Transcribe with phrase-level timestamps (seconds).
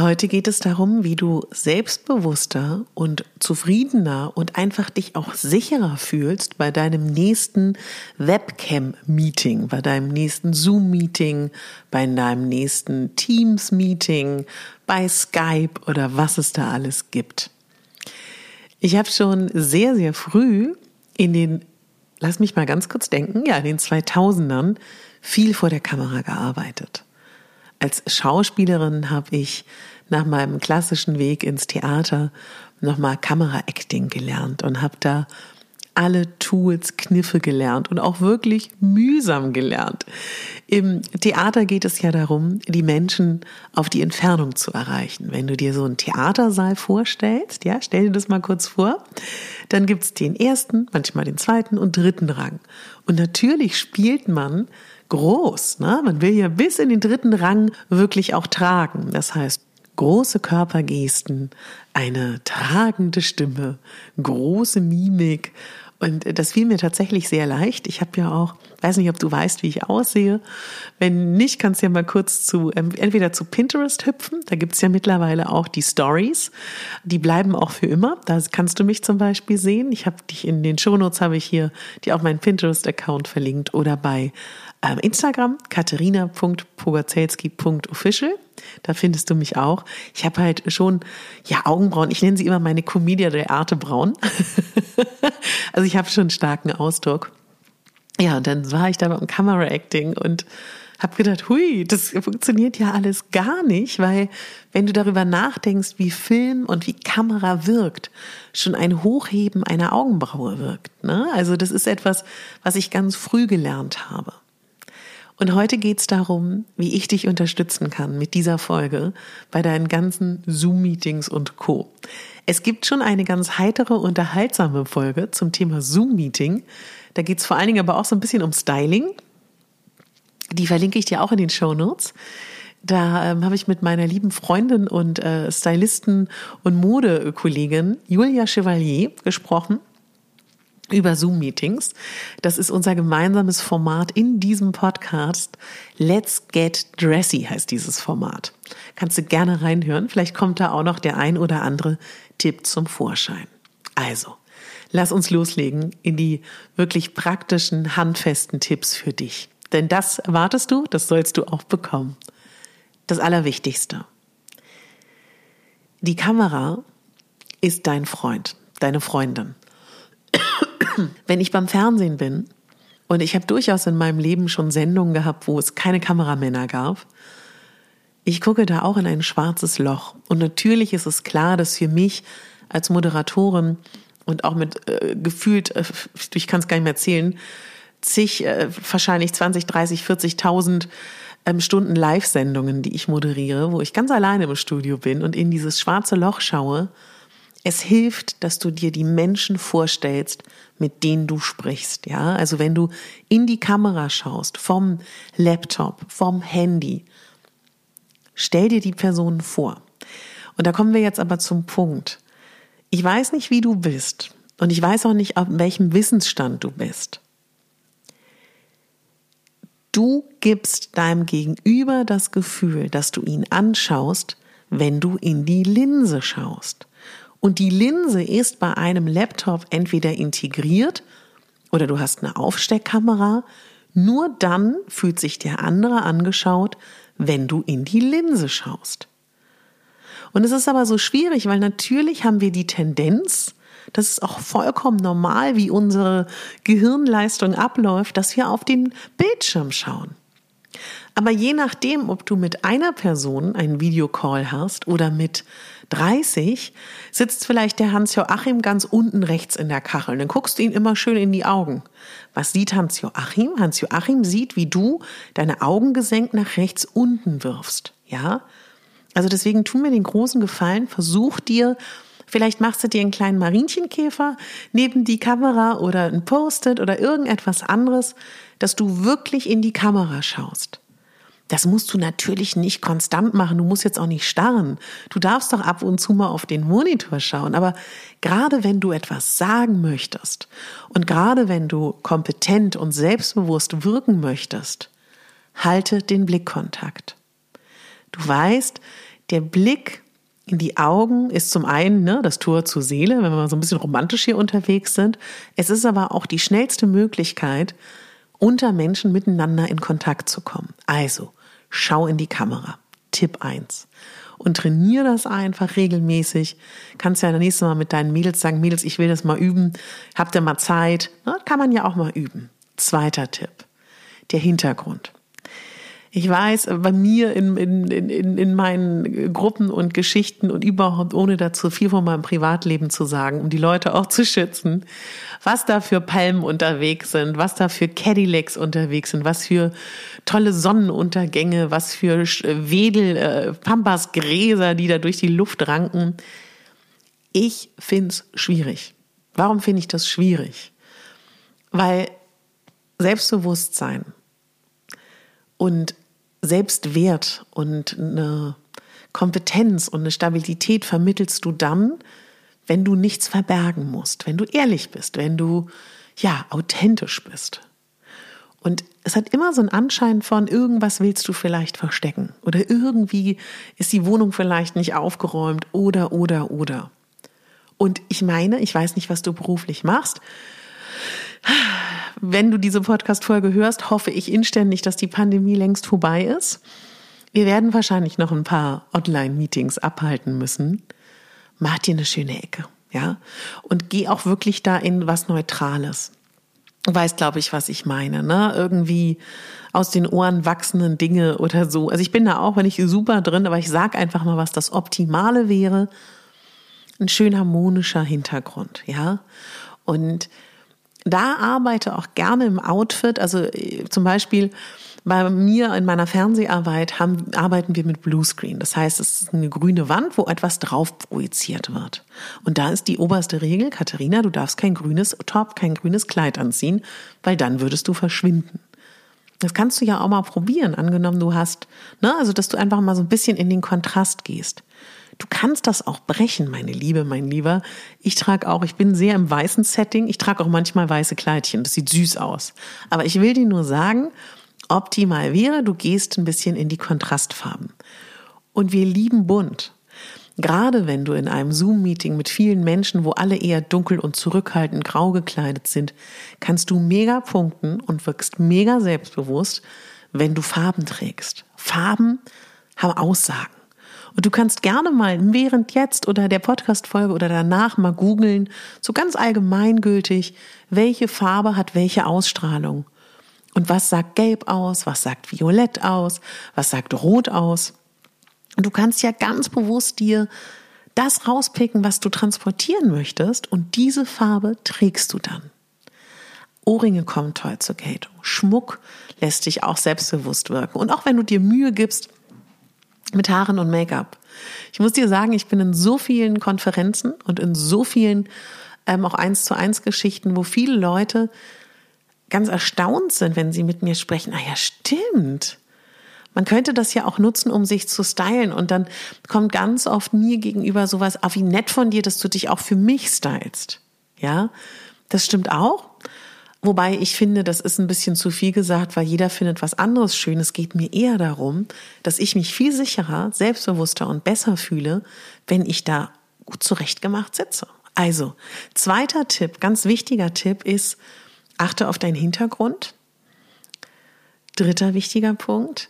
[0.00, 6.56] Heute geht es darum, wie du selbstbewusster und zufriedener und einfach dich auch sicherer fühlst
[6.56, 7.74] bei deinem nächsten
[8.16, 11.50] Webcam-Meeting, bei deinem nächsten Zoom-Meeting,
[11.90, 14.46] bei deinem nächsten Teams-Meeting,
[14.86, 17.50] bei Skype oder was es da alles gibt.
[18.78, 20.76] Ich habe schon sehr, sehr früh
[21.18, 21.62] in den,
[22.20, 24.76] lass mich mal ganz kurz denken, ja, in den 2000ern
[25.20, 27.04] viel vor der Kamera gearbeitet.
[27.80, 29.64] Als Schauspielerin habe ich
[30.10, 32.30] nach meinem klassischen Weg ins Theater
[32.80, 35.26] nochmal Kameraacting gelernt und habe da
[35.94, 40.06] alle Tools, Kniffe gelernt und auch wirklich mühsam gelernt.
[40.66, 43.40] Im Theater geht es ja darum, die Menschen
[43.74, 45.28] auf die Entfernung zu erreichen.
[45.30, 49.04] Wenn du dir so einen Theatersaal vorstellst, ja, stell dir das mal kurz vor,
[49.68, 52.60] dann gibt's den ersten, manchmal den zweiten und dritten Rang.
[53.06, 54.68] Und natürlich spielt man
[55.10, 55.80] groß.
[55.80, 56.00] Ne?
[56.04, 59.10] Man will ja bis in den dritten Rang wirklich auch tragen.
[59.12, 59.60] Das heißt,
[59.96, 61.50] große Körpergesten,
[61.92, 63.78] eine tragende Stimme,
[64.22, 65.52] große Mimik
[66.00, 67.86] und das fiel mir tatsächlich sehr leicht.
[67.86, 70.40] Ich habe ja auch, weiß nicht, ob du weißt, wie ich aussehe.
[70.98, 74.40] Wenn nicht, kannst du ja mal kurz zu, ähm, entweder zu Pinterest hüpfen.
[74.46, 76.52] Da gibt's ja mittlerweile auch die Stories.
[77.04, 78.16] Die bleiben auch für immer.
[78.24, 79.92] Da kannst du mich zum Beispiel sehen.
[79.92, 81.70] Ich habe dich in den Shownotes habe ich hier
[82.02, 84.32] dir auch meinen Pinterest-Account verlinkt oder bei
[85.02, 88.32] Instagram katharina.pogazelski.official.
[88.82, 89.84] Da findest du mich auch.
[90.14, 91.00] Ich habe halt schon,
[91.46, 92.10] ja, Augenbrauen.
[92.10, 94.14] Ich nenne sie immer meine Comedia der Artebrauen.
[95.72, 97.32] also ich habe schon einen starken Ausdruck.
[98.20, 100.44] Ja, und dann war ich da beim Camera-Acting und
[100.98, 104.28] habe gedacht, hui, das funktioniert ja alles gar nicht, weil
[104.72, 108.10] wenn du darüber nachdenkst, wie Film und wie Kamera wirkt,
[108.52, 110.90] schon ein Hochheben einer Augenbraue wirkt.
[111.02, 111.26] Ne?
[111.34, 112.24] Also das ist etwas,
[112.62, 114.34] was ich ganz früh gelernt habe.
[115.40, 119.14] Und heute geht's darum, wie ich dich unterstützen kann mit dieser Folge
[119.50, 121.90] bei deinen ganzen Zoom-Meetings und Co.
[122.44, 126.62] Es gibt schon eine ganz heitere, unterhaltsame Folge zum Thema Zoom-Meeting.
[127.14, 129.14] Da geht's vor allen Dingen aber auch so ein bisschen um Styling.
[130.52, 132.12] Die verlinke ich dir auch in den Show Notes.
[132.82, 136.28] Da ähm, habe ich mit meiner lieben Freundin und äh, Stylisten
[136.64, 139.80] und Modekollegin Julia Chevalier gesprochen
[140.92, 141.90] über Zoom-Meetings.
[142.42, 145.56] Das ist unser gemeinsames Format in diesem Podcast.
[145.96, 148.52] Let's Get Dressy heißt dieses Format.
[148.96, 150.08] Kannst du gerne reinhören.
[150.08, 151.98] Vielleicht kommt da auch noch der ein oder andere
[152.38, 153.46] Tipp zum Vorschein.
[153.94, 154.36] Also,
[154.90, 156.42] lass uns loslegen in die
[156.76, 159.48] wirklich praktischen, handfesten Tipps für dich.
[159.72, 162.16] Denn das erwartest du, das sollst du auch bekommen.
[163.06, 164.04] Das Allerwichtigste.
[166.00, 166.82] Die Kamera
[167.60, 169.54] ist dein Freund, deine Freundin
[171.26, 172.48] wenn ich beim Fernsehen bin,
[173.10, 177.06] und ich habe durchaus in meinem Leben schon Sendungen gehabt, wo es keine Kameramänner gab,
[178.22, 180.14] ich gucke da auch in ein schwarzes Loch.
[180.28, 182.22] Und natürlich ist es klar, dass für mich
[182.68, 183.78] als Moderatorin
[184.26, 185.82] und auch mit äh, gefühlt, äh,
[186.34, 187.36] ich kann es gar nicht mehr erzählen,
[188.00, 190.86] zig, äh, wahrscheinlich 20, 30, 40.000
[191.46, 195.50] ähm, Stunden Live-Sendungen, die ich moderiere, wo ich ganz alleine im Studio bin und in
[195.50, 196.90] dieses schwarze Loch schaue
[197.62, 200.42] es hilft, dass du dir die Menschen vorstellst,
[200.78, 202.06] mit denen du sprichst.
[202.06, 202.88] Ja, also wenn du
[203.28, 204.98] in die Kamera schaust, vom
[205.36, 207.04] Laptop, vom Handy,
[208.34, 209.82] stell dir die Personen vor.
[210.56, 212.18] Und da kommen wir jetzt aber zum Punkt.
[212.88, 214.34] Ich weiß nicht, wie du bist.
[214.58, 217.20] Und ich weiß auch nicht, auf welchem Wissensstand du bist.
[219.92, 224.36] Du gibst deinem Gegenüber das Gefühl, dass du ihn anschaust,
[224.68, 226.86] wenn du in die Linse schaust.
[227.40, 231.02] Und die Linse ist bei einem Laptop entweder integriert
[231.72, 233.44] oder du hast eine Aufsteckkamera.
[233.94, 236.76] Nur dann fühlt sich der andere angeschaut,
[237.16, 239.08] wenn du in die Linse schaust.
[240.32, 243.54] Und es ist aber so schwierig, weil natürlich haben wir die Tendenz,
[243.92, 246.26] das ist auch vollkommen normal, wie unsere
[246.62, 250.10] Gehirnleistung abläuft, dass wir auf den Bildschirm schauen.
[251.16, 255.44] Aber je nachdem, ob du mit einer Person einen Videocall hast oder mit
[255.90, 256.72] 30,
[257.12, 260.18] sitzt vielleicht der Hans-Joachim ganz unten rechts in der Kachel.
[260.18, 261.82] Dann guckst du ihn immer schön in die Augen.
[262.34, 263.58] Was sieht Hans-Joachim?
[263.58, 265.00] Hans-Joachim sieht, wie du
[265.34, 267.92] deine Augen gesenkt nach rechts unten wirfst.
[268.06, 268.42] Ja?
[269.14, 271.76] Also deswegen tu mir den großen Gefallen, versuch dir
[272.30, 274.36] Vielleicht machst du dir einen kleinen Marinchenkäfer
[274.72, 278.14] neben die Kamera oder ein Post-it oder irgendetwas anderes,
[278.60, 280.79] dass du wirklich in die Kamera schaust.
[281.50, 283.58] Das musst du natürlich nicht konstant machen.
[283.58, 284.78] Du musst jetzt auch nicht starren.
[285.10, 287.56] Du darfst doch ab und zu mal auf den Monitor schauen.
[287.56, 287.74] Aber
[288.20, 290.46] gerade wenn du etwas sagen möchtest
[290.90, 294.90] und gerade wenn du kompetent und selbstbewusst wirken möchtest,
[295.56, 297.16] halte den Blickkontakt.
[298.12, 298.80] Du weißt,
[299.30, 300.02] der Blick
[300.46, 303.60] in die Augen ist zum einen ne, das Tor zur Seele, wenn wir so ein
[303.60, 305.18] bisschen romantisch hier unterwegs sind.
[305.56, 307.74] Es ist aber auch die schnellste Möglichkeit,
[308.38, 310.74] unter Menschen miteinander in Kontakt zu kommen.
[310.86, 311.32] Also,
[311.70, 312.78] schau in die Kamera.
[313.10, 313.88] Tipp 1.
[314.38, 316.56] Und trainiere das einfach regelmäßig.
[316.98, 319.72] Kannst ja das nächste Mal mit deinen Mädels sagen, Mädels, ich will das mal üben.
[320.14, 321.10] Habt ihr mal Zeit?
[321.24, 322.50] Na, kann man ja auch mal üben.
[322.76, 323.50] Zweiter Tipp.
[324.32, 325.12] Der Hintergrund.
[326.12, 331.36] Ich weiß, bei mir in, in, in, in meinen Gruppen und Geschichten und überhaupt, ohne
[331.36, 334.84] dazu viel von meinem Privatleben zu sagen, um die Leute auch zu schützen,
[335.44, 339.72] was da für Palmen unterwegs sind, was da für Cadillacs unterwegs sind, was für
[340.24, 346.16] tolle Sonnenuntergänge, was für Wedel, äh, Pampasgräser, die da durch die Luft ranken.
[347.30, 348.94] Ich find's schwierig.
[349.34, 350.72] Warum finde ich das schwierig?
[351.70, 352.08] Weil
[352.98, 354.06] Selbstbewusstsein
[355.56, 355.94] und
[356.42, 358.56] Selbstwert und eine
[359.12, 361.98] Kompetenz und eine Stabilität vermittelst du dann,
[362.66, 365.68] wenn du nichts verbergen musst, wenn du ehrlich bist, wenn du
[366.16, 367.60] ja authentisch bist.
[368.62, 373.38] Und es hat immer so einen Anschein von, irgendwas willst du vielleicht verstecken oder irgendwie
[373.76, 376.90] ist die Wohnung vielleicht nicht aufgeräumt oder, oder, oder.
[377.78, 380.20] Und ich meine, ich weiß nicht, was du beruflich machst,
[382.20, 386.60] wenn du diese Podcast-Folge hörst, hoffe ich inständig, dass die Pandemie längst vorbei ist.
[387.32, 390.82] Wir werden wahrscheinlich noch ein paar Online-Meetings abhalten müssen.
[391.58, 393.18] Mach dir eine schöne Ecke, ja?
[393.62, 396.12] Und geh auch wirklich da in was Neutrales.
[396.82, 398.52] Du weißt, glaube ich, was ich meine, ne?
[398.56, 399.18] Irgendwie
[399.72, 401.90] aus den Ohren wachsenden Dinge oder so.
[401.90, 404.52] Also ich bin da auch, wenn ich super drin, aber ich sag einfach mal, was
[404.52, 405.88] das Optimale wäre.
[406.98, 409.20] Ein schön harmonischer Hintergrund, ja?
[409.84, 410.28] Und
[411.04, 413.18] da arbeite auch gerne im Outfit.
[413.18, 414.50] Also äh, zum Beispiel
[415.04, 418.58] bei mir in meiner Fernseharbeit haben, arbeiten wir mit Bluescreen.
[418.58, 422.04] Das heißt, es ist eine grüne Wand, wo etwas drauf projiziert wird.
[422.44, 426.38] Und da ist die oberste Regel, Katharina, du darfst kein grünes Top, kein grünes Kleid
[426.38, 426.82] anziehen,
[427.22, 428.60] weil dann würdest du verschwinden.
[429.38, 431.66] Das kannst du ja auch mal probieren, angenommen du hast,
[432.02, 434.62] ne, also dass du einfach mal so ein bisschen in den Kontrast gehst.
[435.20, 437.60] Du kannst das auch brechen, meine Liebe, mein Lieber.
[438.00, 440.08] Ich trage auch, ich bin sehr im weißen Setting.
[440.08, 441.62] Ich trage auch manchmal weiße Kleidchen.
[441.62, 442.54] Das sieht süß aus.
[442.88, 444.12] Aber ich will dir nur sagen,
[444.70, 447.74] optimal wäre, du gehst ein bisschen in die Kontrastfarben.
[448.54, 449.74] Und wir lieben bunt.
[450.38, 454.86] Gerade wenn du in einem Zoom-Meeting mit vielen Menschen, wo alle eher dunkel und zurückhaltend
[454.86, 455.92] grau gekleidet sind,
[456.40, 459.60] kannst du mega punkten und wirkst mega selbstbewusst,
[460.12, 461.44] wenn du Farben trägst.
[461.56, 462.20] Farben
[462.78, 463.59] haben Aussagen.
[464.16, 468.48] Und du kannst gerne mal während jetzt oder der Podcast-Folge oder danach mal googeln,
[468.80, 470.34] so ganz allgemeingültig,
[470.68, 472.86] welche Farbe hat welche Ausstrahlung.
[473.54, 476.20] Und was sagt Gelb aus, was sagt Violett aus,
[476.54, 477.74] was sagt Rot aus.
[478.56, 480.28] Und du kannst ja ganz bewusst dir
[480.94, 485.42] das rauspicken, was du transportieren möchtest und diese Farbe trägst du dann.
[486.64, 488.12] Ohrringe kommen toll zur Geltung.
[488.22, 488.80] Schmuck
[489.20, 490.78] lässt dich auch selbstbewusst wirken.
[490.78, 492.10] Und auch wenn du dir Mühe gibst,
[493.14, 494.18] mit Haaren und Make-up.
[494.72, 498.28] Ich muss dir sagen, ich bin in so vielen Konferenzen und in so vielen
[498.86, 501.30] ähm, auch eins zu eins Geschichten, wo viele Leute
[502.30, 504.32] ganz erstaunt sind, wenn sie mit mir sprechen.
[504.32, 505.58] Ah ja, stimmt.
[506.34, 508.52] Man könnte das ja auch nutzen, um sich zu stylen.
[508.52, 508.86] Und dann
[509.28, 512.60] kommt ganz oft mir gegenüber sowas, ah, wie nett von dir, dass du dich auch
[512.60, 513.80] für mich stylst.
[514.18, 514.50] Ja,
[515.08, 515.89] das stimmt auch.
[516.62, 520.14] Wobei ich finde, das ist ein bisschen zu viel gesagt, weil jeder findet was anderes
[520.14, 520.38] schön.
[520.38, 521.66] Es geht mir eher darum,
[522.02, 525.02] dass ich mich viel sicherer, selbstbewusster und besser fühle,
[525.46, 526.12] wenn ich da
[526.44, 527.66] gut zurechtgemacht sitze.
[527.94, 528.34] Also,
[528.74, 530.98] zweiter Tipp, ganz wichtiger Tipp ist,
[531.56, 532.94] achte auf deinen Hintergrund.
[534.56, 535.88] Dritter wichtiger Punkt,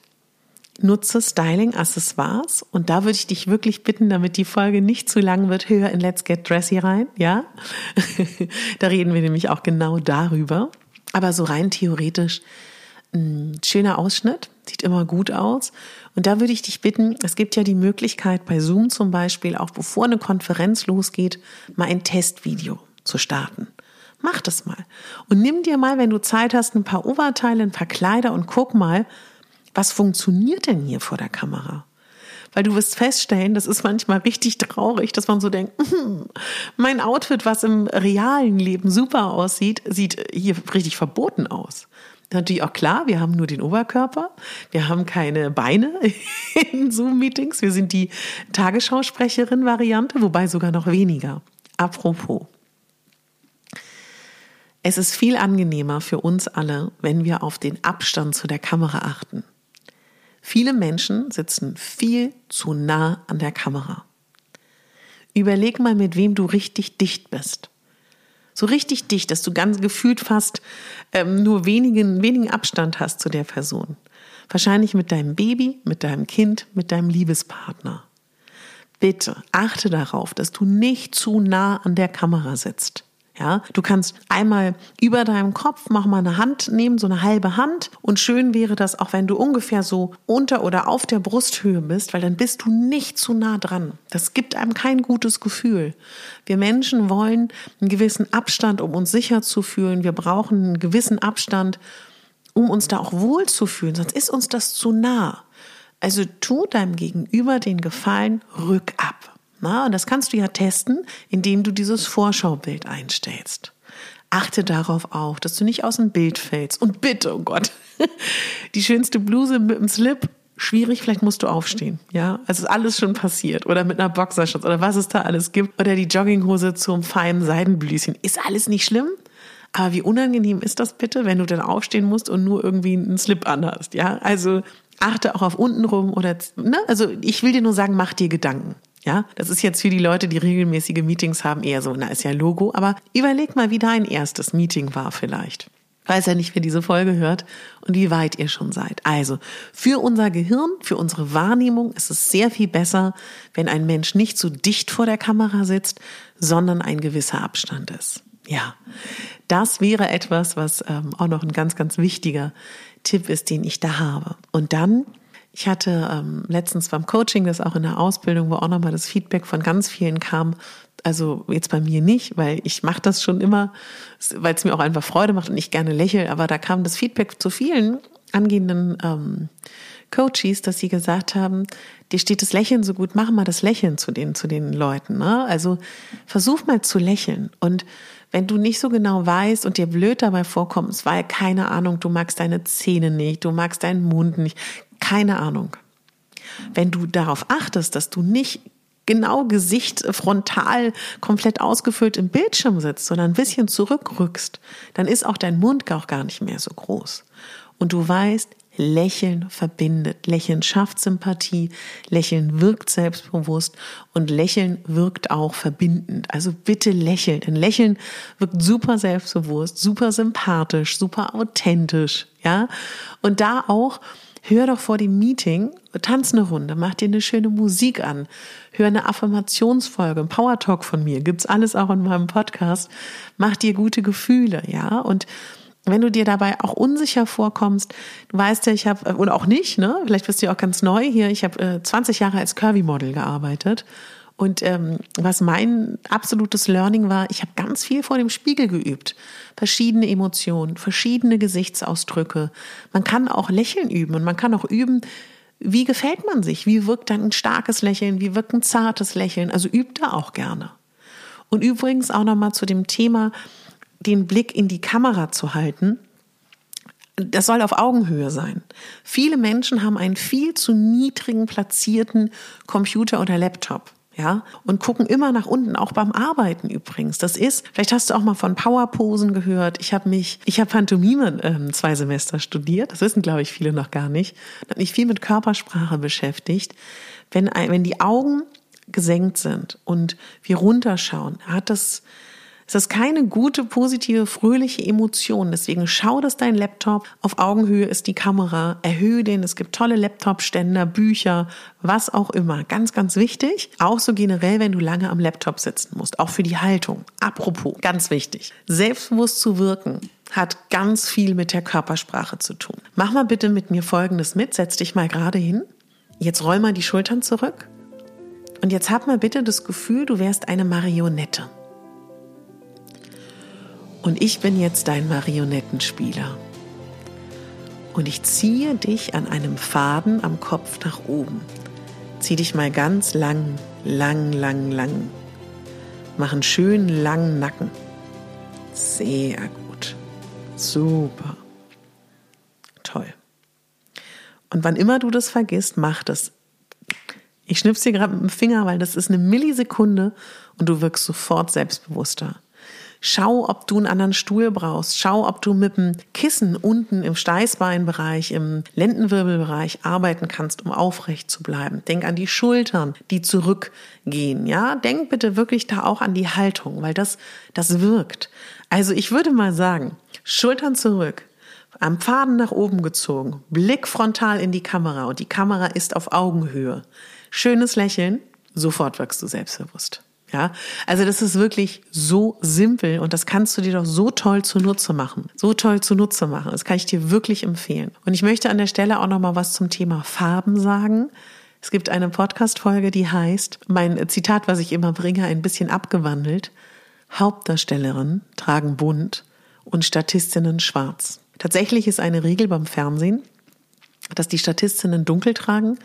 [0.83, 2.65] nutze Styling-Accessoires.
[2.71, 5.91] Und da würde ich dich wirklich bitten, damit die Folge nicht zu lang wird, höher
[5.91, 7.45] in Let's Get Dressy rein, ja?
[8.79, 10.71] da reden wir nämlich auch genau darüber.
[11.13, 12.43] Aber so rein theoretisch,
[13.13, 15.73] ein schöner Ausschnitt, sieht immer gut aus.
[16.15, 19.57] Und da würde ich dich bitten, es gibt ja die Möglichkeit bei Zoom zum Beispiel,
[19.57, 21.41] auch bevor eine Konferenz losgeht,
[21.75, 23.69] mal ein Testvideo zu starten.
[24.23, 24.77] Mach das mal.
[25.29, 28.47] Und nimm dir mal, wenn du Zeit hast, ein paar Oberteile, ein paar Kleider und
[28.47, 29.07] guck mal,
[29.75, 31.85] was funktioniert denn hier vor der Kamera?
[32.53, 36.27] Weil du wirst feststellen, das ist manchmal richtig traurig, dass man so denkt, hm,
[36.77, 41.87] mein Outfit, was im realen Leben super aussieht, sieht hier richtig verboten aus.
[42.33, 44.31] Natürlich auch klar, wir haben nur den Oberkörper,
[44.71, 45.93] wir haben keine Beine
[46.73, 48.11] in Zoom-Meetings, wir sind die
[48.53, 51.43] Tagesschausprecherin-Variante, wobei sogar noch weniger.
[51.77, 52.47] Apropos.
[54.83, 58.99] Es ist viel angenehmer für uns alle, wenn wir auf den Abstand zu der Kamera
[58.99, 59.45] achten.
[60.41, 64.05] Viele Menschen sitzen viel zu nah an der Kamera.
[65.35, 67.71] Überleg mal, mit wem du richtig dicht bist.
[68.55, 70.61] So richtig dicht, dass du ganz gefühlt fast
[71.13, 73.97] ähm, nur wenigen, wenigen Abstand hast zu der Person.
[74.49, 78.05] Wahrscheinlich mit deinem Baby, mit deinem Kind, mit deinem Liebespartner.
[78.99, 83.05] Bitte achte darauf, dass du nicht zu nah an der Kamera sitzt.
[83.41, 87.57] Ja, du kannst einmal über deinem Kopf mach mal eine Hand nehmen, so eine halbe
[87.57, 87.91] Hand.
[88.03, 92.13] Und schön wäre das auch, wenn du ungefähr so unter oder auf der Brusthöhe bist,
[92.13, 93.93] weil dann bist du nicht zu nah dran.
[94.11, 95.95] Das gibt einem kein gutes Gefühl.
[96.45, 97.49] Wir Menschen wollen
[97.81, 100.05] einen gewissen Abstand, um uns sicher zu fühlen.
[100.05, 101.79] Wir brauchen einen gewissen Abstand,
[102.53, 103.95] um uns da auch wohl zu fühlen.
[103.95, 105.45] Sonst ist uns das zu nah.
[105.99, 109.40] Also tu deinem Gegenüber den Gefallen, rück ab.
[109.61, 113.73] Na, und das kannst du ja testen, indem du dieses Vorschaubild einstellst.
[114.31, 116.81] Achte darauf auch, dass du nicht aus dem Bild fällst.
[116.81, 117.73] Und bitte, oh Gott,
[118.75, 121.99] die schönste Bluse mit dem Slip, schwierig, vielleicht musst du aufstehen.
[122.13, 123.67] Ja, es ist alles schon passiert.
[123.67, 125.81] Oder mit einer Boxershorts oder was es da alles gibt.
[125.81, 128.17] Oder die Jogginghose zum feinen Seidenblüschen.
[128.23, 129.09] Ist alles nicht schlimm?
[129.73, 133.19] Aber wie unangenehm ist das bitte, wenn du dann aufstehen musst und nur irgendwie einen
[133.19, 133.95] Slip anhast?
[133.95, 134.63] Ja, also
[134.99, 136.77] achte auch auf unten rum oder, ne?
[136.89, 138.75] Also ich will dir nur sagen, mach dir Gedanken.
[139.05, 142.23] Ja, das ist jetzt für die Leute, die regelmäßige Meetings haben, eher so, na, ist
[142.23, 145.71] ja Logo, aber überleg mal, wie dein erstes Meeting war vielleicht.
[146.07, 147.45] Weiß ja nicht, wer diese Folge hört
[147.87, 149.01] und wie weit ihr schon seid.
[149.05, 149.39] Also,
[149.73, 153.15] für unser Gehirn, für unsere Wahrnehmung ist es sehr viel besser,
[153.55, 156.01] wenn ein Mensch nicht so dicht vor der Kamera sitzt,
[156.39, 158.23] sondern ein gewisser Abstand ist.
[158.47, 158.75] Ja,
[159.47, 162.53] das wäre etwas, was ähm, auch noch ein ganz, ganz wichtiger
[163.05, 164.37] Tipp ist, den ich da habe.
[164.51, 165.07] Und dann
[165.53, 169.07] ich hatte ähm, letztens beim Coaching, das auch in der Ausbildung, wo auch nochmal das
[169.07, 170.55] Feedback von ganz vielen kam,
[171.03, 173.73] also jetzt bei mir nicht, weil ich mache das schon immer,
[174.37, 176.97] weil es mir auch einfach Freude macht und ich gerne lächle, aber da kam das
[176.97, 177.99] Feedback zu vielen
[178.33, 179.49] angehenden ähm,
[180.11, 181.67] Coaches, dass sie gesagt haben,
[182.13, 185.19] dir steht das Lächeln so gut, mach mal das Lächeln zu den, zu den Leuten.
[185.19, 185.45] Ne?
[185.49, 185.79] Also
[186.27, 187.51] versuch mal zu lächeln.
[187.61, 187.85] Und
[188.33, 192.09] wenn du nicht so genau weißt und dir blöd dabei vorkommst, weil keine Ahnung, du
[192.09, 194.59] magst deine Zähne nicht, du magst deinen Mund nicht,
[195.01, 195.77] keine Ahnung.
[196.75, 198.61] Wenn du darauf achtest, dass du nicht
[199.07, 204.61] genau Gesicht frontal komplett ausgefüllt im Bildschirm sitzt, sondern ein bisschen zurückrückst,
[204.95, 207.25] dann ist auch dein Mund auch gar nicht mehr so groß.
[207.79, 210.27] Und du weißt, Lächeln verbindet.
[210.27, 211.71] Lächeln schafft Sympathie,
[212.09, 213.77] Lächeln wirkt selbstbewusst
[214.15, 216.33] und Lächeln wirkt auch verbindend.
[216.33, 217.99] Also bitte lächeln, denn Lächeln
[218.39, 222.69] wirkt super selbstbewusst, super sympathisch, super authentisch, ja?
[223.21, 224.01] Und da auch
[224.43, 225.71] Hör doch vor dem Meeting,
[226.03, 228.27] tanz eine Runde, mach dir eine schöne Musik an,
[228.73, 232.91] hör eine Affirmationsfolge, ein Power Talk von mir, gibt's alles auch in meinem Podcast.
[233.37, 235.27] Mach dir gute Gefühle, ja, und
[235.85, 237.95] wenn du dir dabei auch unsicher vorkommst,
[238.29, 239.97] du weißt ja, ich habe, oder auch nicht, ne?
[240.05, 241.31] Vielleicht bist du ja auch ganz neu hier.
[241.31, 243.85] Ich habe äh, 20 Jahre als Curvy-Model gearbeitet
[244.41, 249.15] und ähm, was mein absolutes Learning war, ich habe ganz viel vor dem Spiegel geübt.
[249.55, 252.51] Verschiedene Emotionen, verschiedene Gesichtsausdrücke.
[252.91, 255.03] Man kann auch Lächeln üben und man kann auch üben,
[255.59, 256.65] wie gefällt man sich?
[256.65, 258.23] Wie wirkt dann ein starkes Lächeln?
[258.23, 259.51] Wie wirkt ein zartes Lächeln?
[259.51, 260.71] Also übt da auch gerne.
[261.51, 263.33] Und übrigens auch nochmal zu dem Thema,
[263.99, 265.99] den Blick in die Kamera zu halten.
[267.17, 268.63] Das soll auf Augenhöhe sein.
[269.05, 272.31] Viele Menschen haben einen viel zu niedrigen platzierten
[272.67, 277.19] Computer oder Laptop ja, und gucken immer nach unten, auch beim Arbeiten übrigens.
[277.19, 279.81] Das ist, vielleicht hast du auch mal von Powerposen gehört.
[279.81, 282.93] Ich habe mich, ich habe Pantomime ähm, zwei Semester studiert.
[282.93, 284.37] Das wissen, glaube ich, viele noch gar nicht.
[284.69, 286.75] Habe mich viel mit Körpersprache beschäftigt.
[287.31, 288.43] Wenn, wenn die Augen
[288.89, 292.03] gesenkt sind und wir runterschauen, hat das
[292.71, 295.51] es ist keine gute, positive, fröhliche Emotion.
[295.51, 298.79] Deswegen schau, dass dein Laptop auf Augenhöhe ist, die Kamera.
[298.83, 299.43] Erhöhe den.
[299.43, 301.49] Es gibt tolle Laptop-Ständer, Bücher,
[301.83, 302.63] was auch immer.
[302.63, 303.71] Ganz, ganz wichtig.
[303.81, 306.21] Auch so generell, wenn du lange am Laptop sitzen musst.
[306.21, 307.05] Auch für die Haltung.
[307.19, 308.53] Apropos, ganz wichtig.
[308.69, 312.77] Selbstbewusst zu wirken hat ganz viel mit der Körpersprache zu tun.
[312.95, 314.55] Mach mal bitte mit mir Folgendes mit.
[314.55, 315.65] Setz dich mal gerade hin.
[316.21, 317.69] Jetzt roll mal die Schultern zurück.
[318.63, 321.51] Und jetzt hab mal bitte das Gefühl, du wärst eine Marionette.
[324.03, 326.37] Und ich bin jetzt dein Marionettenspieler.
[327.93, 331.43] Und ich ziehe dich an einem Faden am Kopf nach oben.
[332.21, 335.11] Zieh dich mal ganz lang, lang, lang, lang.
[336.17, 337.71] Mach einen schönen langen Nacken.
[338.73, 339.97] Sehr gut.
[340.57, 341.37] Super.
[342.83, 343.13] Toll.
[344.53, 346.33] Und wann immer du das vergisst, mach das.
[347.45, 350.13] Ich schnipp's dir gerade mit dem Finger, weil das ist eine Millisekunde
[350.59, 352.41] und du wirkst sofort selbstbewusster.
[353.03, 354.99] Schau, ob du einen anderen Stuhl brauchst.
[354.99, 361.31] Schau, ob du mit dem Kissen unten im Steißbeinbereich, im Lendenwirbelbereich arbeiten kannst, um aufrecht
[361.31, 361.83] zu bleiben.
[361.89, 364.47] Denk an die Schultern, die zurückgehen.
[364.47, 367.17] Ja, denk bitte wirklich da auch an die Haltung, weil das,
[367.55, 368.29] das wirkt.
[368.69, 371.23] Also ich würde mal sagen, Schultern zurück,
[371.79, 376.13] am Pfaden nach oben gezogen, Blick frontal in die Kamera und die Kamera ist auf
[376.13, 376.83] Augenhöhe.
[377.31, 378.21] Schönes Lächeln,
[378.55, 380.03] sofort wirkst du selbstbewusst.
[380.33, 380.53] Ja,
[380.87, 384.93] also das ist wirklich so simpel und das kannst du dir doch so toll zunutze
[384.93, 385.29] machen.
[385.35, 386.53] So toll zunutze machen.
[386.53, 387.91] Das kann ich dir wirklich empfehlen.
[388.07, 391.11] Und ich möchte an der Stelle auch noch mal was zum Thema Farben sagen.
[391.61, 396.53] Es gibt eine Podcast-Folge, die heißt, mein Zitat, was ich immer bringe, ein bisschen abgewandelt.
[397.13, 399.25] Hauptdarstellerinnen tragen bunt
[399.65, 401.21] und Statistinnen schwarz.
[401.39, 403.23] Tatsächlich ist eine Regel beim Fernsehen,
[404.15, 405.79] dass die Statistinnen dunkel tragen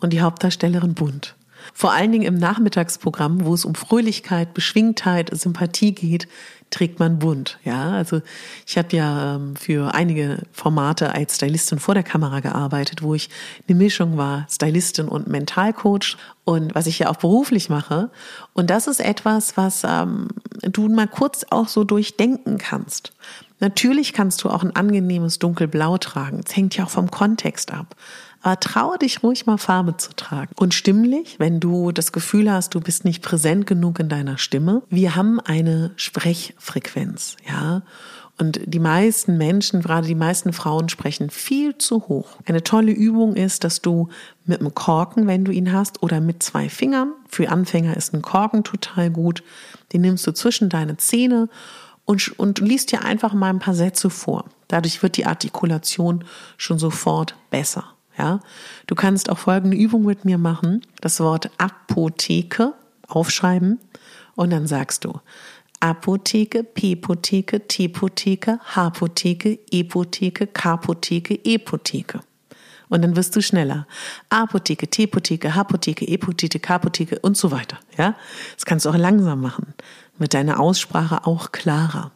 [0.00, 1.34] und die Hauptdarstellerin bunt.
[1.74, 6.28] Vor allen Dingen im Nachmittagsprogramm, wo es um Fröhlichkeit, Beschwingtheit, Sympathie geht,
[6.70, 7.58] trägt man bunt.
[7.64, 8.22] Ja, also
[8.66, 13.28] ich habe ja ähm, für einige Formate als Stylistin vor der Kamera gearbeitet, wo ich
[13.68, 18.10] eine Mischung war, Stylistin und Mentalcoach und was ich ja auch beruflich mache.
[18.52, 20.28] Und das ist etwas, was ähm,
[20.62, 23.12] du mal kurz auch so durchdenken kannst.
[23.58, 26.40] Natürlich kannst du auch ein angenehmes dunkelblau tragen.
[26.46, 27.94] Es hängt ja auch vom Kontext ab.
[28.42, 30.52] Aber traue dich ruhig mal Farbe zu tragen.
[30.56, 34.82] Und stimmlich, wenn du das Gefühl hast, du bist nicht präsent genug in deiner Stimme.
[34.88, 37.82] Wir haben eine Sprechfrequenz, ja.
[38.38, 42.38] Und die meisten Menschen, gerade die meisten Frauen, sprechen viel zu hoch.
[42.46, 44.08] Eine tolle Übung ist, dass du
[44.46, 48.22] mit einem Korken, wenn du ihn hast, oder mit zwei Fingern, für Anfänger ist ein
[48.22, 49.42] Korken total gut,
[49.92, 51.50] den nimmst du zwischen deine Zähne
[52.06, 54.46] und, und liest dir einfach mal ein paar Sätze vor.
[54.68, 56.24] Dadurch wird die Artikulation
[56.56, 57.84] schon sofort besser.
[58.20, 58.40] Ja,
[58.86, 62.74] du kannst auch folgende Übung mit mir machen: das Wort Apotheke
[63.08, 63.80] aufschreiben
[64.34, 65.20] und dann sagst du
[65.80, 72.20] Apotheke, P-Potheke, T-Potheke, H-Potheke, E-Potheke, K-Potheke, E-Potheke.
[72.90, 73.86] Und dann wirst du schneller.
[74.28, 77.78] Apotheke, T-Potheke, H-Potheke, E-Potheke, K-Potheke und so weiter.
[77.96, 78.14] Ja,
[78.54, 79.72] das kannst du auch langsam machen.
[80.18, 82.12] Mit deiner Aussprache auch klarer.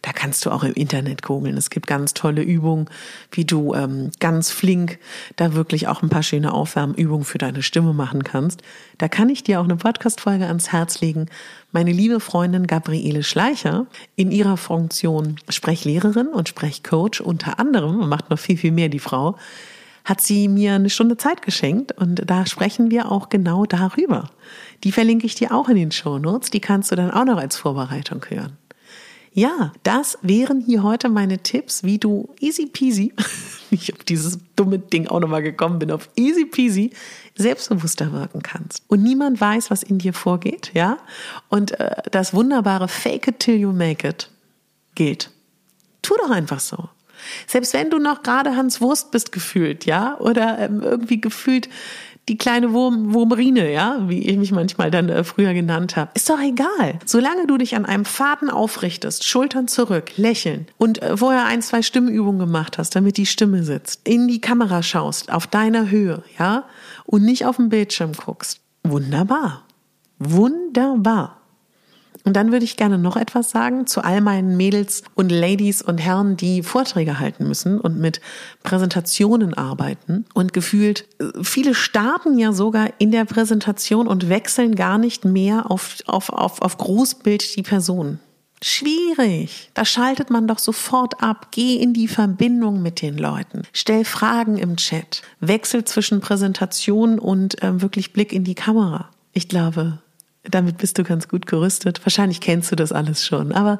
[0.00, 1.56] Da kannst du auch im Internet googeln.
[1.56, 2.86] Es gibt ganz tolle Übungen,
[3.30, 4.98] wie du ähm, ganz flink
[5.36, 8.62] da wirklich auch ein paar schöne Aufwärmübungen für deine Stimme machen kannst.
[8.98, 11.26] Da kann ich dir auch eine Podcast-Folge ans Herz legen.
[11.72, 18.38] Meine liebe Freundin Gabriele Schleicher in ihrer Funktion Sprechlehrerin und Sprechcoach unter anderem, macht noch
[18.38, 19.36] viel, viel mehr die Frau,
[20.04, 24.30] hat sie mir eine Stunde Zeit geschenkt und da sprechen wir auch genau darüber.
[24.84, 26.50] Die verlinke ich dir auch in den Show Notes.
[26.50, 28.56] Die kannst du dann auch noch als Vorbereitung hören.
[29.34, 33.14] Ja, das wären hier heute meine Tipps, wie du easy peasy,
[33.70, 36.90] ich auf dieses dumme Ding auch nochmal gekommen bin, auf easy peasy
[37.36, 38.82] selbstbewusster wirken kannst.
[38.88, 40.98] Und niemand weiß, was in dir vorgeht, ja?
[41.48, 44.28] Und äh, das wunderbare Fake it till you make it
[44.94, 45.30] gilt.
[46.02, 46.90] Tu doch einfach so.
[47.46, 51.70] Selbst wenn du noch gerade Hans Wurst bist gefühlt, ja, oder ähm, irgendwie gefühlt
[52.28, 56.12] die kleine Wurm, Wurmrine, ja, wie ich mich manchmal dann äh, früher genannt habe.
[56.14, 56.98] Ist doch egal.
[57.04, 61.82] Solange du dich an einem Faden aufrichtest, Schultern zurück, lächeln und äh, vorher ein, zwei
[61.82, 66.64] Stimmübungen gemacht hast, damit die Stimme sitzt, in die Kamera schaust, auf deiner Höhe, ja,
[67.04, 68.60] und nicht auf den Bildschirm guckst.
[68.84, 69.64] Wunderbar.
[70.18, 71.41] Wunderbar.
[72.24, 75.98] Und dann würde ich gerne noch etwas sagen zu all meinen Mädels und Ladies und
[75.98, 78.20] Herren, die Vorträge halten müssen und mit
[78.62, 80.24] Präsentationen arbeiten.
[80.32, 81.06] Und gefühlt,
[81.42, 86.62] viele starten ja sogar in der Präsentation und wechseln gar nicht mehr auf, auf, auf,
[86.62, 88.20] auf Großbild die Person.
[88.64, 89.70] Schwierig.
[89.74, 91.48] Da schaltet man doch sofort ab.
[91.50, 93.62] Geh in die Verbindung mit den Leuten.
[93.72, 95.22] Stell Fragen im Chat.
[95.40, 99.08] Wechsel zwischen Präsentation und äh, wirklich Blick in die Kamera.
[99.32, 99.98] Ich glaube,
[100.44, 102.04] damit bist du ganz gut gerüstet.
[102.04, 103.78] Wahrscheinlich kennst du das alles schon, aber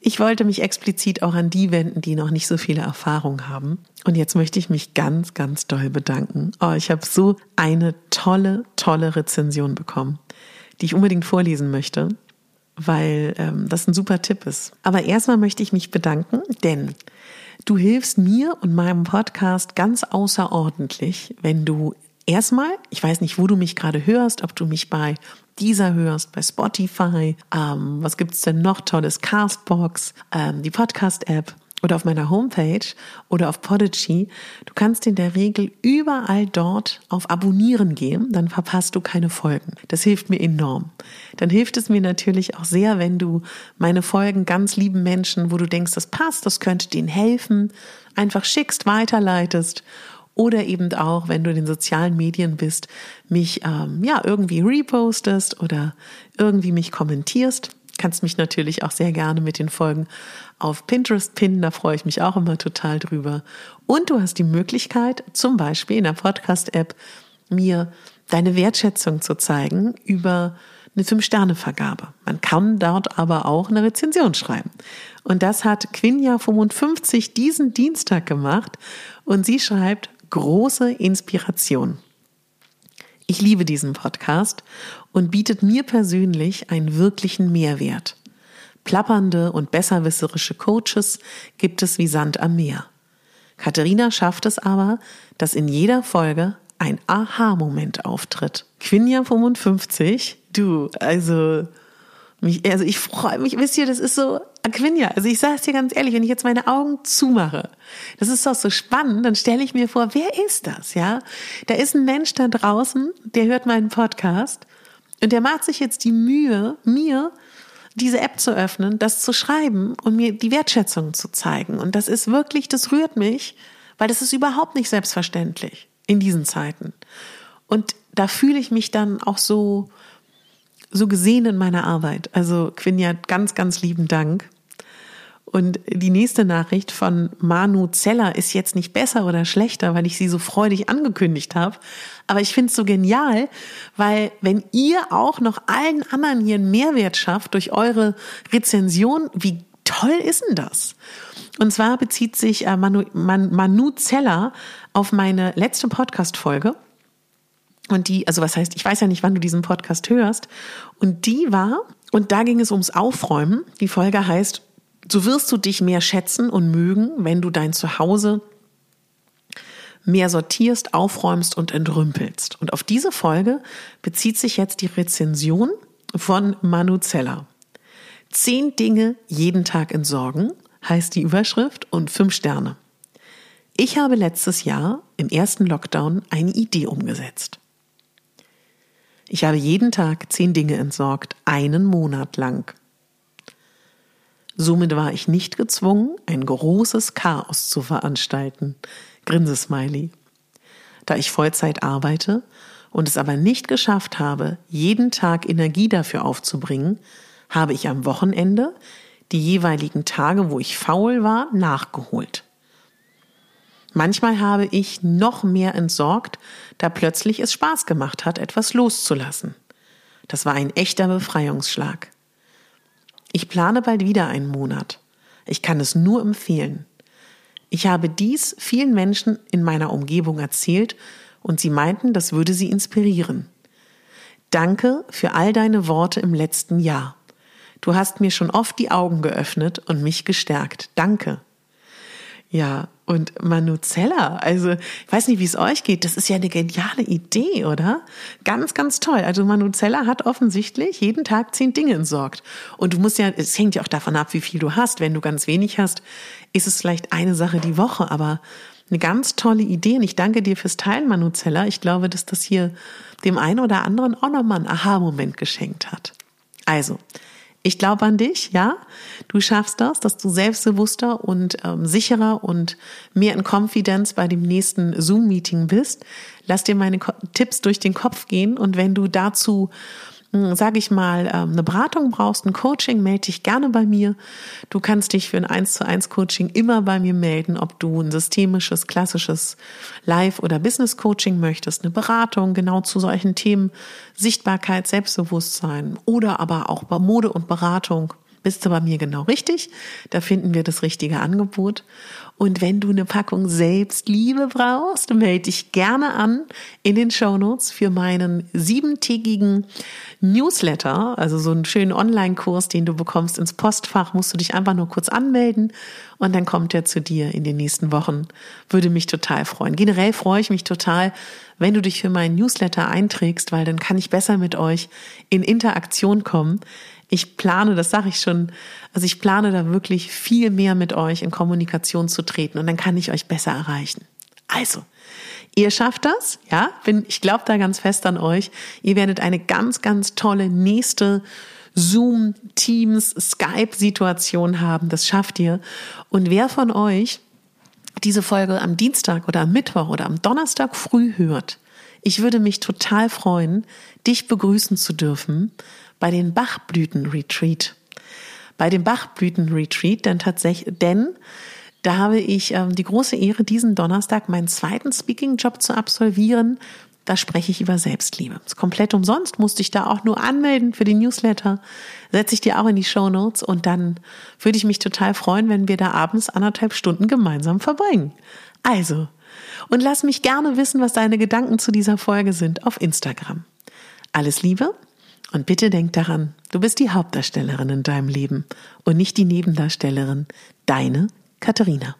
[0.00, 3.78] ich wollte mich explizit auch an die wenden, die noch nicht so viele Erfahrung haben.
[4.04, 6.52] Und jetzt möchte ich mich ganz, ganz doll bedanken.
[6.60, 10.18] Oh, ich habe so eine tolle, tolle Rezension bekommen,
[10.80, 12.10] die ich unbedingt vorlesen möchte,
[12.76, 14.72] weil ähm, das ein super Tipp ist.
[14.82, 16.94] Aber erstmal möchte ich mich bedanken, denn
[17.64, 21.94] du hilfst mir und meinem Podcast ganz außerordentlich, wenn du
[22.26, 25.14] erstmal, ich weiß nicht, wo du mich gerade hörst, ob du mich bei
[25.58, 29.20] dieser hörst, bei Spotify, ähm, was gibt's denn noch tolles?
[29.20, 32.84] Castbox, ähm, die Podcast-App oder auf meiner Homepage
[33.28, 34.28] oder auf Podigy.
[34.64, 39.72] Du kannst in der Regel überall dort auf Abonnieren gehen, dann verpasst du keine Folgen.
[39.88, 40.90] Das hilft mir enorm.
[41.36, 43.42] Dann hilft es mir natürlich auch sehr, wenn du
[43.78, 47.72] meine Folgen ganz lieben Menschen, wo du denkst, das passt, das könnte denen helfen,
[48.14, 49.84] einfach schickst, weiterleitest
[50.36, 52.86] oder eben auch, wenn du in den sozialen Medien bist,
[53.28, 55.96] mich ähm, ja irgendwie repostest oder
[56.38, 57.70] irgendwie mich kommentierst.
[57.98, 60.06] Kannst mich natürlich auch sehr gerne mit den Folgen
[60.58, 63.42] auf Pinterest pinnen, da freue ich mich auch immer total drüber.
[63.86, 66.94] Und du hast die Möglichkeit, zum Beispiel in der Podcast-App
[67.48, 67.90] mir
[68.28, 70.56] deine Wertschätzung zu zeigen über
[70.94, 72.08] eine Fünf-Sterne-Vergabe.
[72.24, 74.70] Man kann dort aber auch eine Rezension schreiben.
[75.24, 78.78] Und das hat Quinja55 diesen Dienstag gemacht
[79.24, 81.96] und sie schreibt große Inspiration.
[83.26, 84.62] Ich liebe diesen Podcast
[85.10, 88.16] und bietet mir persönlich einen wirklichen Mehrwert.
[88.84, 91.20] Plappernde und besserwisserische Coaches
[91.56, 92.84] gibt es wie Sand am Meer.
[93.56, 94.98] Katharina schafft es aber,
[95.38, 98.66] dass in jeder Folge ein Aha-Moment auftritt.
[98.78, 101.66] Quinja 55, du, also,
[102.42, 105.72] also ich freue mich, wisst ihr, das ist so, Quinja, also ich sage es dir
[105.72, 107.70] ganz ehrlich, wenn ich jetzt meine Augen zumache,
[108.18, 111.20] das ist doch so spannend, dann stelle ich mir vor, wer ist das, ja?
[111.66, 114.66] Da ist ein Mensch da draußen, der hört meinen Podcast
[115.22, 117.32] und der macht sich jetzt die Mühe, mir
[117.94, 121.78] diese App zu öffnen, das zu schreiben und mir die Wertschätzung zu zeigen.
[121.78, 123.56] Und das ist wirklich, das rührt mich,
[123.96, 126.92] weil das ist überhaupt nicht selbstverständlich in diesen Zeiten.
[127.66, 129.88] Und da fühle ich mich dann auch so,
[130.90, 132.30] so gesehen in meiner Arbeit.
[132.32, 134.48] Also Quinja, ganz, ganz lieben Dank.
[135.44, 140.18] Und die nächste Nachricht von Manu Zeller ist jetzt nicht besser oder schlechter, weil ich
[140.18, 141.76] sie so freudig angekündigt habe.
[142.26, 143.48] Aber ich finde es so genial,
[143.96, 148.16] weil wenn ihr auch noch allen anderen hier einen Mehrwert schafft durch eure
[148.52, 150.96] Rezension, wie toll ist denn das?
[151.58, 154.52] Und zwar bezieht sich äh, Manu, Man, Manu Zeller
[154.92, 156.74] auf meine letzte Podcast-Folge.
[157.88, 160.48] Und die, also was heißt, ich weiß ja nicht, wann du diesen Podcast hörst.
[160.98, 163.64] Und die war, und da ging es ums Aufräumen.
[163.80, 164.62] Die Folge heißt
[165.10, 168.40] so wirst du dich mehr schätzen und mögen, wenn du dein Zuhause
[170.04, 172.60] mehr sortierst, aufräumst und entrümpelst.
[172.60, 173.62] Und auf diese Folge
[174.02, 175.70] bezieht sich jetzt die Rezension
[176.14, 177.46] von Manu Zeller.
[178.30, 180.52] Zehn Dinge jeden Tag entsorgen
[180.88, 182.76] heißt die Überschrift und fünf Sterne.
[183.76, 187.58] Ich habe letztes Jahr im ersten Lockdown eine Idee umgesetzt.
[189.28, 192.72] Ich habe jeden Tag zehn Dinge entsorgt, einen Monat lang.
[194.56, 198.76] Somit war ich nicht gezwungen, ein großes Chaos zu veranstalten.
[199.26, 200.10] Grinsesmiley.
[201.04, 202.42] Da ich Vollzeit arbeite
[202.90, 206.98] und es aber nicht geschafft habe, jeden Tag Energie dafür aufzubringen,
[207.50, 208.74] habe ich am Wochenende
[209.32, 212.45] die jeweiligen Tage, wo ich faul war, nachgeholt.
[213.96, 216.38] Manchmal habe ich noch mehr entsorgt,
[216.76, 219.54] da plötzlich es Spaß gemacht hat, etwas loszulassen.
[220.28, 222.10] Das war ein echter Befreiungsschlag.
[223.32, 225.00] Ich plane bald wieder einen Monat.
[225.46, 226.84] Ich kann es nur empfehlen.
[227.70, 230.94] Ich habe dies vielen Menschen in meiner Umgebung erzählt
[231.40, 233.48] und sie meinten, das würde sie inspirieren.
[234.50, 237.16] Danke für all deine Worte im letzten Jahr.
[237.80, 240.90] Du hast mir schon oft die Augen geöffnet und mich gestärkt.
[240.96, 241.40] Danke.
[242.50, 246.48] Ja, und Manuzella, also ich weiß nicht, wie es euch geht, das ist ja eine
[246.48, 248.00] geniale Idee, oder?
[248.42, 249.20] Ganz, ganz toll.
[249.20, 252.42] Also Manuzella hat offensichtlich jeden Tag zehn Dinge entsorgt.
[252.76, 254.98] Und du musst ja, es hängt ja auch davon ab, wie viel du hast.
[254.98, 256.02] Wenn du ganz wenig hast,
[256.52, 258.40] ist es vielleicht eine Sache die Woche, aber
[258.90, 259.96] eine ganz tolle Idee.
[259.96, 261.66] Und ich danke dir fürs Teilen, Manuzella.
[261.68, 262.72] Ich glaube, dass das hier
[263.24, 266.12] dem einen oder anderen auch nochmal einen Aha-Moment geschenkt hat.
[266.64, 266.98] Also,
[267.62, 268.76] ich glaube an dich, ja.
[269.28, 272.76] Du schaffst das, dass du selbstbewusster und ähm, sicherer und
[273.12, 276.04] mehr in Confidence bei dem nächsten Zoom-Meeting bist.
[276.46, 276.98] Lass dir meine
[277.34, 279.70] Tipps durch den Kopf gehen und wenn du dazu
[280.56, 284.14] sage ich mal, ähm, eine Beratung brauchst, ein Coaching, melde dich gerne bei mir.
[284.70, 288.00] Du kannst dich für ein 1 zu 1 Coaching immer bei mir melden, ob du
[288.00, 289.56] ein systemisches, klassisches
[290.04, 293.70] Live- oder Business-Coaching möchtest, eine Beratung genau zu solchen Themen,
[294.14, 298.14] Sichtbarkeit, Selbstbewusstsein oder aber auch bei Mode und Beratung
[298.46, 299.70] bist du bei mir genau richtig.
[300.10, 301.82] Da finden wir das richtige Angebot.
[302.38, 306.42] Und wenn du eine Packung Selbstliebe brauchst, melde dich gerne an
[306.84, 309.66] in den Shownotes für meinen siebentägigen
[310.20, 314.74] Newsletter, also so einen schönen Online-Kurs, den du bekommst ins Postfach, musst du dich einfach
[314.74, 315.72] nur kurz anmelden
[316.18, 318.28] und dann kommt er zu dir in den nächsten Wochen.
[318.70, 319.74] Würde mich total freuen.
[319.74, 321.12] Generell freue ich mich total,
[321.58, 324.88] wenn du dich für meinen Newsletter einträgst, weil dann kann ich besser mit euch
[325.30, 326.60] in Interaktion kommen.
[327.08, 328.50] Ich plane, das sage ich schon,
[328.92, 332.76] also ich plane da wirklich viel mehr mit euch in Kommunikation zu treten und dann
[332.76, 334.04] kann ich euch besser erreichen.
[334.48, 334.82] Also,
[335.54, 338.50] ihr schafft das, ja, bin, ich glaube da ganz fest an euch.
[338.82, 341.22] Ihr werdet eine ganz, ganz tolle nächste
[341.74, 344.88] Zoom, Teams, Skype-Situation haben.
[344.88, 345.60] Das schafft ihr.
[346.08, 347.20] Und wer von euch
[348.02, 351.58] diese Folge am Dienstag oder am Mittwoch oder am Donnerstag früh hört,
[352.02, 353.66] ich würde mich total freuen,
[354.06, 355.52] dich begrüßen zu dürfen
[355.98, 357.74] bei den Bachblüten-Retreat.
[358.58, 361.08] Bei dem Bachblüten-Retreat, denn tatsächlich, denn
[361.82, 366.58] da habe ich ähm, die große Ehre, diesen Donnerstag meinen zweiten Speaking-Job zu absolvieren.
[367.04, 368.40] Da spreche ich über Selbstliebe.
[368.44, 371.60] Ist komplett umsonst, musste ich da auch nur anmelden für den Newsletter.
[372.10, 374.00] Setze ich dir auch in die Show Notes und dann
[374.40, 378.12] würde ich mich total freuen, wenn wir da abends anderthalb Stunden gemeinsam verbringen.
[378.64, 379.06] Also,
[379.68, 383.44] und lass mich gerne wissen, was deine Gedanken zu dieser Folge sind auf Instagram.
[384.12, 384.74] Alles Liebe
[385.32, 388.44] und bitte denk daran, du bist die Hauptdarstellerin in deinem Leben
[388.84, 390.26] und nicht die Nebendarstellerin.
[390.66, 391.08] Deine
[391.40, 391.96] Katharina.